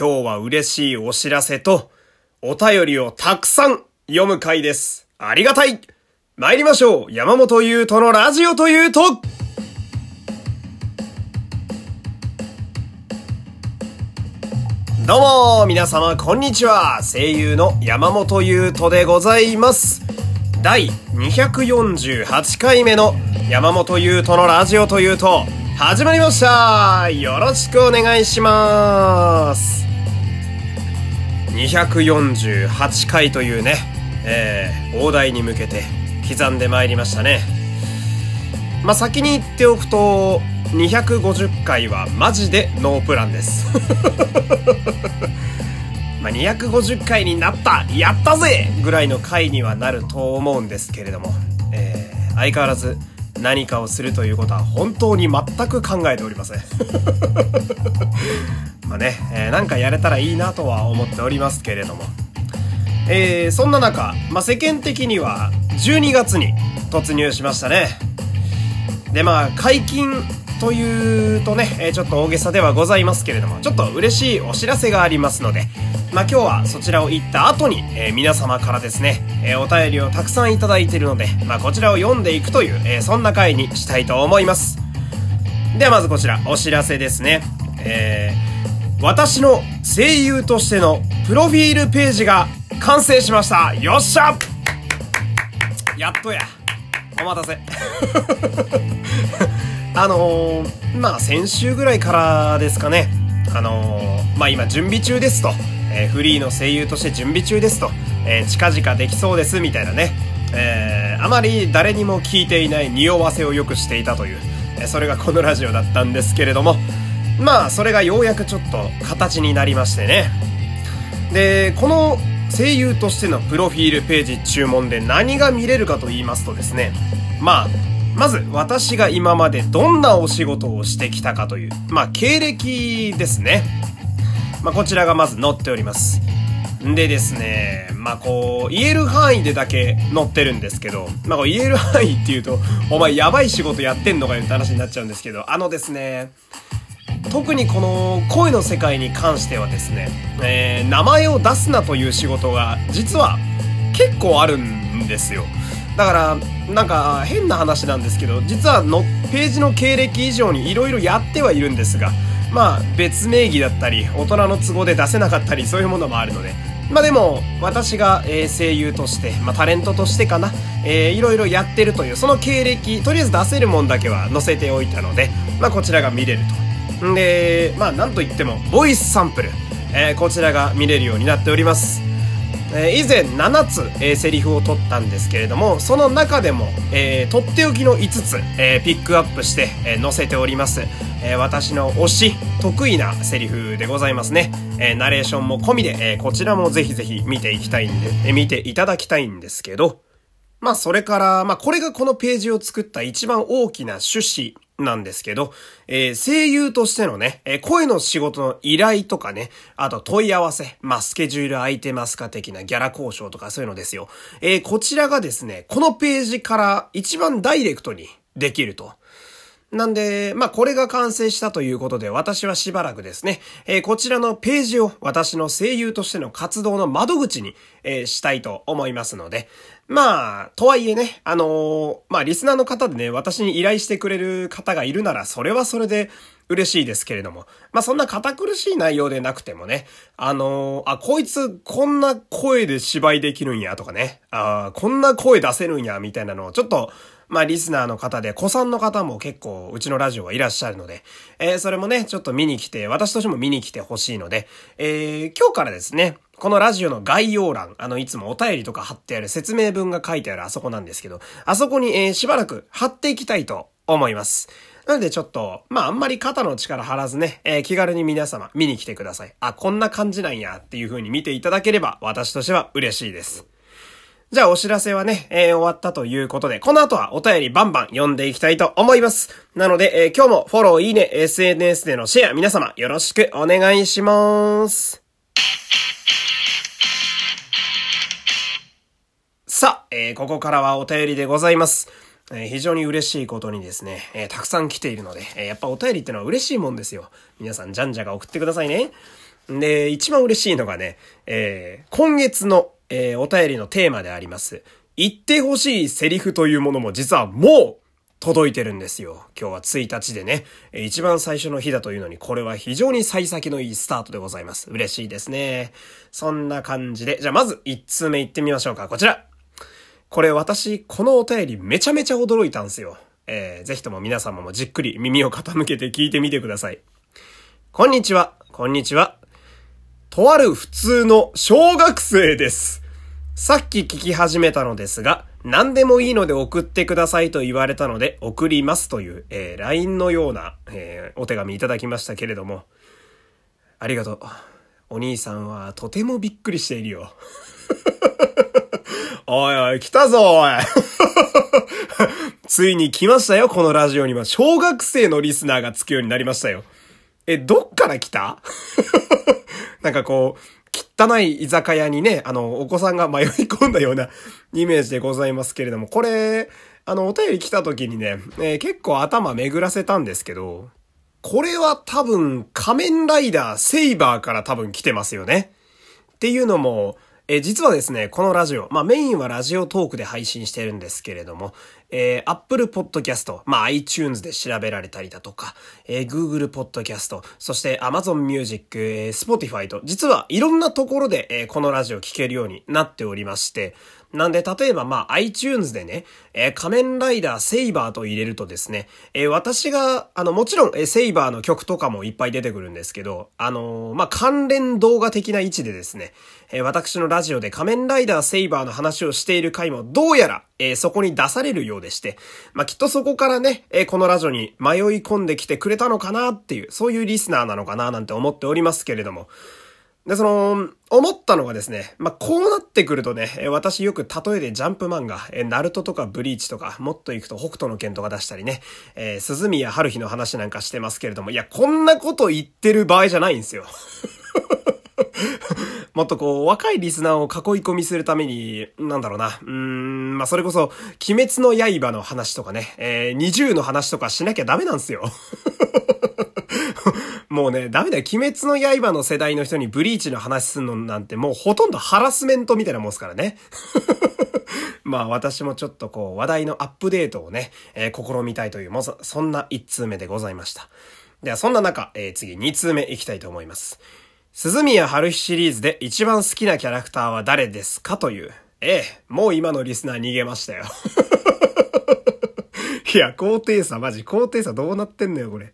[0.00, 1.90] 今日は嬉しいお知らせと、
[2.40, 5.06] お便りをたくさん読む回です。
[5.18, 5.78] ありがたい。
[6.36, 7.12] 参りましょう。
[7.12, 9.02] 山本優斗のラジオというと。
[15.06, 17.02] どうも皆様こんにちは。
[17.02, 20.00] 声優の山本優斗でございます。
[20.62, 23.14] 第248回目の
[23.50, 25.44] 山本優斗のラジオというと
[25.76, 27.10] 始まりました。
[27.10, 29.89] よろしくお願いします。
[31.60, 33.74] 248回というね、
[34.24, 35.82] えー、大台に向けて
[36.26, 37.40] 刻んでまいりましたね。
[38.82, 43.66] まあ先に言っておくと250回はマジでノープランです。
[46.22, 48.70] まあ250回になったやったぜ!
[48.82, 51.34] ぐらいの回にはなると思うんですけれども、
[51.72, 52.96] えー、相変わらず
[53.38, 56.58] 何かをするということは本当に全く考えておりません。
[58.90, 62.02] まあね、えー、なんかやれたらいいなとは思っておりますけれども
[63.12, 65.50] えー、そんな中、まあ、世間的には
[65.84, 66.54] 12月に
[66.92, 67.88] 突入しましたね。
[69.12, 70.12] で、まあ、解禁
[70.60, 75.66] というとね、えちょっと大げさではございますけれども、ちょっと嬉しいお知らせがありますので、
[76.12, 84.78] まあ、今日はそちらを言った後に、えー、皆様からですね、えー、お便りをたくさんいただいているので、まあ、こちらを読んでいくという、えー、そんな回にしたいと思います。
[85.78, 87.42] ではまずこちら、お知らせですね。
[87.80, 88.49] えー、
[89.02, 92.48] 私の声優としてのプロフィールページが
[92.80, 93.72] 完成しました。
[93.74, 94.36] よっしゃ!
[95.96, 96.40] やっとや。
[97.18, 97.58] お待たせ。
[99.96, 103.08] あのー、まあ先週ぐらいからですかね。
[103.54, 105.54] あのー、まあ今準備中ですと、
[105.92, 107.90] えー、フリーの声優として準備中ですと、
[108.26, 110.12] え近々できそうですみたいなね、
[110.52, 114.38] えあまり誰にも聞いていない匂わせをよくしていたという、
[114.78, 116.76] えそれがこのラジオだったんですけれども。
[117.40, 120.30] まあそれがようやくちょっと形になりましてね
[121.32, 122.18] でこの
[122.56, 126.92] 声優としてのプロフィールページ注文で何が見れるかと言いますとですね、
[127.40, 127.68] まあ、
[128.16, 133.62] まず私が今までどんなお仕事をしてきたかという、まあ経歴ですね。
[134.62, 136.20] まあこちらがまず載っております。
[136.82, 142.58] でですね、まあこう、言える範囲でだけ載ってるんですけど、まあこう言える範囲っていうと、
[142.90, 146.32] お前やばい仕事やってんのかよって話になっちゃうんですけど、あのですね、
[147.28, 150.08] 特にこの声の世界に関してはですね、
[150.42, 153.38] えー、名前を出すなという仕事が実は
[153.92, 155.44] 結構あるんですよ。
[155.96, 156.36] だから、
[156.72, 162.10] なんか変な話なんですけど、実はのページの経歴以上に色々やってはいるんですが、
[162.52, 166.54] まあ別名義だったり、大人の都合で出せなかったり、そういうものもあるので、
[166.90, 170.52] まあでも、私が、声優として、まあタレントとしてかな、
[170.84, 175.30] いろいろやってるという、その経歴、とりあえず出せるもんだけは載せておいたので、
[175.60, 176.69] まあこちらが見れると。
[177.04, 179.50] んで、まあなんといっても、ボイスサンプル、
[179.92, 182.02] えー、こちらが見れるようになっております。
[182.72, 190.82] えー、以前7つ、えー、セリフを取ったんですけれども、その中でも、えー、とっておきの5つ、えー、ピックアップして、えー、載せております。
[191.22, 194.52] えー、私の推し、得意なセリフでございますね。
[194.78, 200.02] えー、ナレーションも込みで、えー、こちらもぜひぜひ見ていきたいんで、えー、見ていただきたいんですけど、
[200.60, 205.52] まあそれから、まあこれがこのページを作った一番大きな趣旨なんですけど、
[205.86, 214.08] えー、声優としてのね、えー、声の仕事の依頼とかね、あと問い合わせ、まあ、スケジュール空いてますか的なギャラ交渉とかそういうのですよ。
[214.40, 218.94] えー、こちらがですね、このページから一番ダイレクトにできると。
[219.72, 227.54] なんで、まあ、これが完成したということで、私はしばらくですね、えー、こちらのページを私の声優としての活動の窓口に、
[227.84, 229.48] えー、したいと思いますので、
[229.86, 236.10] まあ、とはいえね、あのー、まあ、リスナーの方でね、私に依頼してくれる方がいるなら、それはそれで
[236.48, 239.86] 嬉しいですけれども、まあ、そんな堅苦しい内容でなくてもね、
[240.16, 246.92] あのー、あ、こいつ、こんな声で芝居できるんや、とかね、あこんな声出せるんや、みたいなのを、ちょっと、
[247.30, 251.04] まあ、リスナーの方で、子さんの方も結構、うちのラジオはいらっしゃるので、
[251.38, 264.48] えー、それもね、ちょっと見に来て、私としても見に来てほしいので、えー、今日からですね、このラジオの概要欄、あの、いつもお便りとか貼ってある説明文が書いてあるあそこなんですけど、あそこに、えー、しばらく貼っていきたいと思います。
[264.86, 269.34] なのでちょっと、まああんまり肩の力張らずね、えー、気軽に皆様見に来てください。
[269.38, 273.46] あ、こんな感じなんやっていう風に見ていただければ私としては嬉しいです。
[274.32, 279.30] じゃあお知らせはね、えー、終わったということで、この後はお便りバンバン読んでいきたいと思います。
[279.56, 285.02] なので、えー、今日もフォロー、いいね、SNS でのシェア、皆様よろしくお願いします。
[289.48, 291.90] さあ、えー、ここからはお便りでございます。
[292.30, 297.10] えー、非常に嬉しいことにですね、えー、たくさん来ているので、えー、やっぱお便りってのは嬉しいもんですよ。
[297.40, 298.92] 皆さん、じゃんじゃが送ってくださいね。
[299.48, 304.62] で、一番嬉しいのがね、えー、今月の、えー、お便りのテーマであります。
[304.96, 307.80] 言ってほしいセリフというものも実はもう
[308.18, 309.24] 届いてるんですよ。
[309.40, 310.44] 今日は1日でね、
[310.74, 314.70] 一番最初の日だというのに、これは非常に幸先のいいスタートでございます。
[314.70, 315.72] 嬉しいですね。
[316.10, 318.88] そんな感じで、じゃあまず1通目行ってみましょうか。
[318.88, 319.24] こちら。
[320.10, 322.98] これ私、このお便りめちゃめちゃ驚いたんですよ。
[323.26, 326.80] えー、ぜひとも皆様もじっくり耳を傾けて聞いてみてください。
[327.72, 329.16] こんにちは、こんにちは。
[330.10, 332.79] とある普通の小学生です。
[333.34, 342.64] さっき聞き始めたのですが、何でもいいので送ってくださいと言われたので送りますという、えー、LINE のような、えー、お手紙いただきましたけれども、
[343.78, 344.20] ありがとう。
[344.90, 347.14] お兄さんはとてもびっくりしているよ。
[349.26, 350.50] おいおい、来たぞ、おい。
[352.48, 354.24] ついに来ましたよ、このラジオには。
[354.24, 356.64] 小学生のリスナーがつくようになりましたよ。
[357.28, 358.42] え、どっから来た？
[359.82, 364.08] なんかこう、汚い居酒屋にね、あの、お子さんが迷い込んだような
[364.52, 366.50] イメージでございますけれども、これ、
[366.84, 370.68] あの、お便り来た時にね、えー、結構頭巡らせたんですけど、
[371.22, 375.52] これは多分仮面ライダーセイバーから多分来てますよね。
[376.14, 376.96] っていうのも、
[377.28, 381.54] え実はですね、このラジオ、まあメインはラジオトークで配信してるんですけれども、
[381.90, 385.54] えー、Apple Podcast、まあ iTunes で調べられたりだとか、
[385.86, 393.74] えー、Google Podcast、そして Amazon Music、えー、Spotify と、実はいろんなところで、えー、このラジオ聴けるようになっておりまして、
[394.12, 396.04] なんで、例えば、まあ、iTunes でね、
[396.34, 406.12] えー、仮面ライダーセイバーと入れるとですね、えー、私が、あの、もちろん、えー、セイバーの曲とかもいっぱい出てくるんですけど、あの、まあ、関連動画的な位置でですね、
[406.52, 412.18] えー、私のラジオで仮面ライダーセイバーの話をしている回も、どうやら、えー、そこに出されるようでして、
[412.52, 419.28] まあ、きっとそこからね、えー、このラジオに迷い込んできてくれたのかなっていう、そういうリスナーなのかななんて思っておりますけれども、
[420.06, 428.62] で、その、思ったのがですね、まあ、こうなってくるとね、私よく例えでジャンプ漫画、えナルトとかブリーチとか、もっと行くと北斗の剣とか出したりね、
[428.96, 433.66] えー、鈴宮春日の話なんかしてますけれども、いや、こんなこと言ってる場合じゃないんですよ。
[435.94, 439.38] もっとこう、若いリスナーを囲い込みするために、なんだろうな。
[439.42, 440.72] うーん、まあ、それこそ、
[441.08, 445.10] 鬼滅の刃の話とかね、えー、二重の話とかしなきゃダメなんですよ。
[447.28, 448.04] もうね、ダメだよ。
[448.12, 453.38] 鬼滅の刃の世代の人にブリーチの話すんのなんてもうほとんどハラスメントみたいなもんすからね。
[454.82, 460.68] まあ私もちょっとこう話題のアップデートをね、えー、試みたいという、もうそんな一通目でございました。
[461.22, 463.78] ではそんな中、えー、次二通目いきたいと思います。
[464.32, 468.30] 鈴宮春日シリーズで一番好きなキャラクターは誰ですかという。
[468.60, 470.64] ええ、もう今のリスナー逃げましたよ。
[472.94, 475.52] いや、高低差、マジ、高低差どうなってんのよ、これ。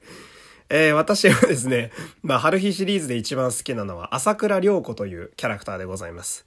[0.68, 1.90] えー、私はですね、
[2.22, 6.44] まあ、春日シリーズで一番好きなのは、朝倉良子というキャラクターでございます。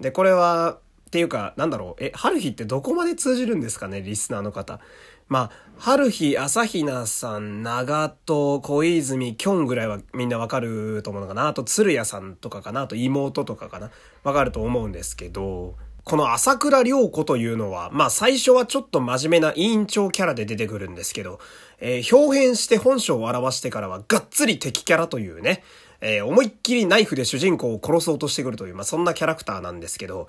[0.00, 0.78] で、これは、
[1.08, 4.78] っていうか、なんだろう、え、春日ってどこまで通じるんですかね、リスナーの方。
[5.26, 11.48] まあ、春日、朝比奈さん、長戸、小泉、きょんぐらいはみんなわかると思うのかな。
[11.48, 12.82] あと、鶴屋さんとかかな。
[12.82, 13.90] あと、妹とかかな。
[14.22, 15.76] わかると思うんですけど、
[16.08, 21.38] この朝倉良子というのは、まあ最初はちょっと真面目な委員長キャラで出てくるんですけど、
[21.80, 25.62] えー、表変して本性を表してからはがっつり敵キャラというね、
[26.00, 30.28] えー、思いっきりナイフで主人公を殺そうとしてくるという、まあそんなキャラクターなんですけど、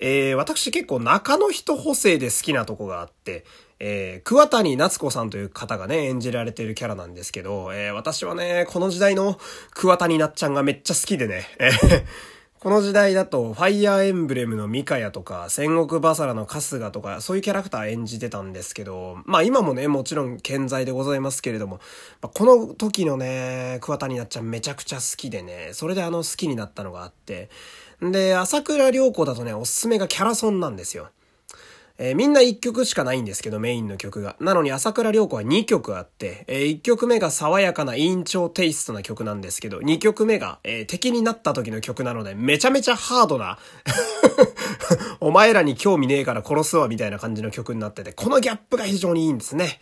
[0.00, 3.44] えー、私結構中の人補正で好きなとこがあって、
[3.78, 9.38] えー、桑谷夏子さんという方がね、演じられているキャラなんですけど、えー、私はね、この時代の
[9.72, 12.04] 桑谷なっちゃんがめっちゃ好きでね、えー
[12.60, 21.80] この時代だと、ファイアーエンブレムのミカヤとか、戦国バサラの春日とか、そういうキャラクター演じてたんですけど、まあ今もね、もちろん健在でございますけれども、
[22.20, 27.48] まあ、この時のね、桑谷なっちゃんめちゃくちゃ好きでね、それであの好きになったのがあって、
[28.00, 31.10] で、朝倉良子だとね、おすすめがキャラソンなんですよ。
[32.02, 34.34] えー、みんな1曲しかないんですけど、メインの曲が。
[34.40, 43.58] なのに朝倉良子は2曲あって、えー、1曲目が爽やかな委員長テイストな曲なんですけど、2曲目が、えー、敵になった時の曲なので、めちゃめちゃハードな
[45.20, 49.78] お前らに興味ねえから殺すわみたいな感じの曲になってて、このギャップが非常にいいんですね。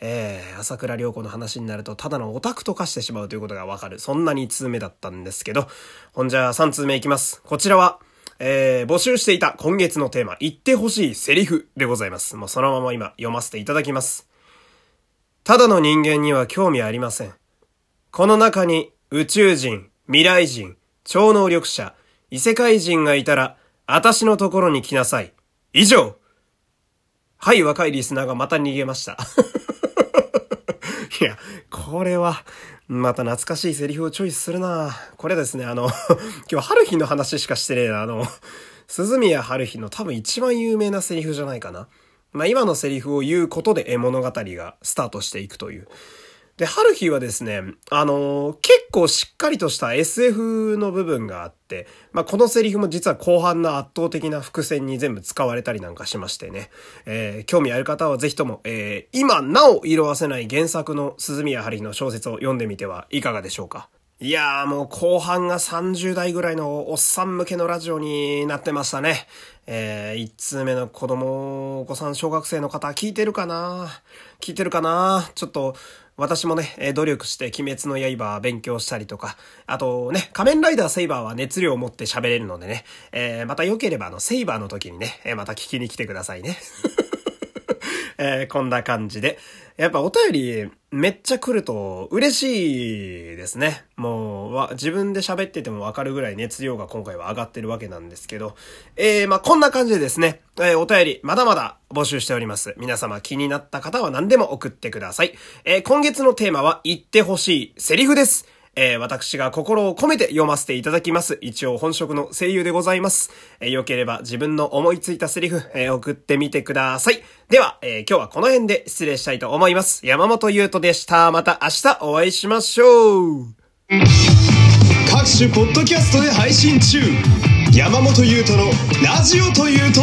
[0.00, 3.98] えー、朝倉良子の話になると、ただのオタクと化してしまうということがわかる。
[3.98, 5.68] そんな2通目だったんですけど、
[6.12, 7.42] ほんじゃあ3通目いきます。
[7.42, 7.98] こちらは、
[8.38, 12.36] えー、募集していた今月のテーマ、言ってほしいセリフでございます。
[12.36, 14.28] もうそのまま今読ませていただきます。
[15.42, 17.34] ただの人間には興味ありません。
[18.12, 21.94] この中に宇宙人、未来人、超能力者、
[22.30, 25.32] 異世界人がいたら、私のところに来なさい。
[25.72, 26.16] 以上
[27.38, 29.16] はい、若いリスナーがまた逃げました。
[31.20, 31.36] いや、
[31.70, 32.44] これは、
[32.86, 35.90] また懐かしいセリフをチョイスするなこれですね、あの
[36.50, 38.24] 今日春日の話しかしてねえな、あの、
[38.86, 41.88] 鈴宮春日の多分一番有名なセリフじゃないかな。
[42.32, 45.88] まあ今のセリフを言うことで物語がスタートしていくという。
[46.58, 56.70] で、春日はですね、あのー、結構しっかりとした SF の部分があって、まあ、このセリフも実は後半の圧倒的な伏線に全部使われたりなんかしましてね、
[57.06, 63.88] えー、興味ある方はぜひとも、えー、今なお色褪せない原作の鈴宮春日の小説を読んでみてはいかがでしょうか。
[64.20, 69.28] いやーもう後半が30代ぐらいのおっさん向けのラジオになってましたね。
[69.68, 73.86] えー、1通目の子供、お子さん小学生の方聞いてるかな？
[74.40, 75.30] 聞いてるかな？
[75.36, 75.76] ちょっと、
[76.18, 86.58] 私もね、努力して鬼滅の刃勉強したりとか、あとね、仮面ライダーセイバーは熱量を持って喋れるのでね、えー、また良ければあの、セイバーの時にね、また聞きに来てくださいね。
[88.18, 89.38] えー、こんな感じで。
[89.76, 93.84] やっぱお便りめっちゃ来ると嬉しいですね。
[93.96, 98.56] もう、わ、自分で喋っててもわかるぐらい熱量が今回は上がってるわけなんですけど、
[98.96, 102.74] えー、まあ、こんな感じでですね、えー、お便りまだまだ募集しております。
[102.76, 105.34] 皆様気になった方は何でも送ってください。
[105.64, 108.57] えー、今月のテーマは言ってほしいセリフです。
[108.80, 111.36] えー、私が心を込めて読ませていただきます。
[111.40, 113.32] 一応本職の声優でございます。
[113.58, 117.20] えー、良ければ自分の思いついたセリフ、えー、送ってみてください。
[117.48, 120.06] では、え今日はこの辺で失礼したいと思います。
[120.06, 121.32] 山本優斗でした。
[121.32, 123.46] また明日お会いしましょう。
[125.10, 127.00] 各種ポッドキャストで配信中。
[127.74, 128.70] 山本優斗の
[129.04, 130.02] ラジオというと、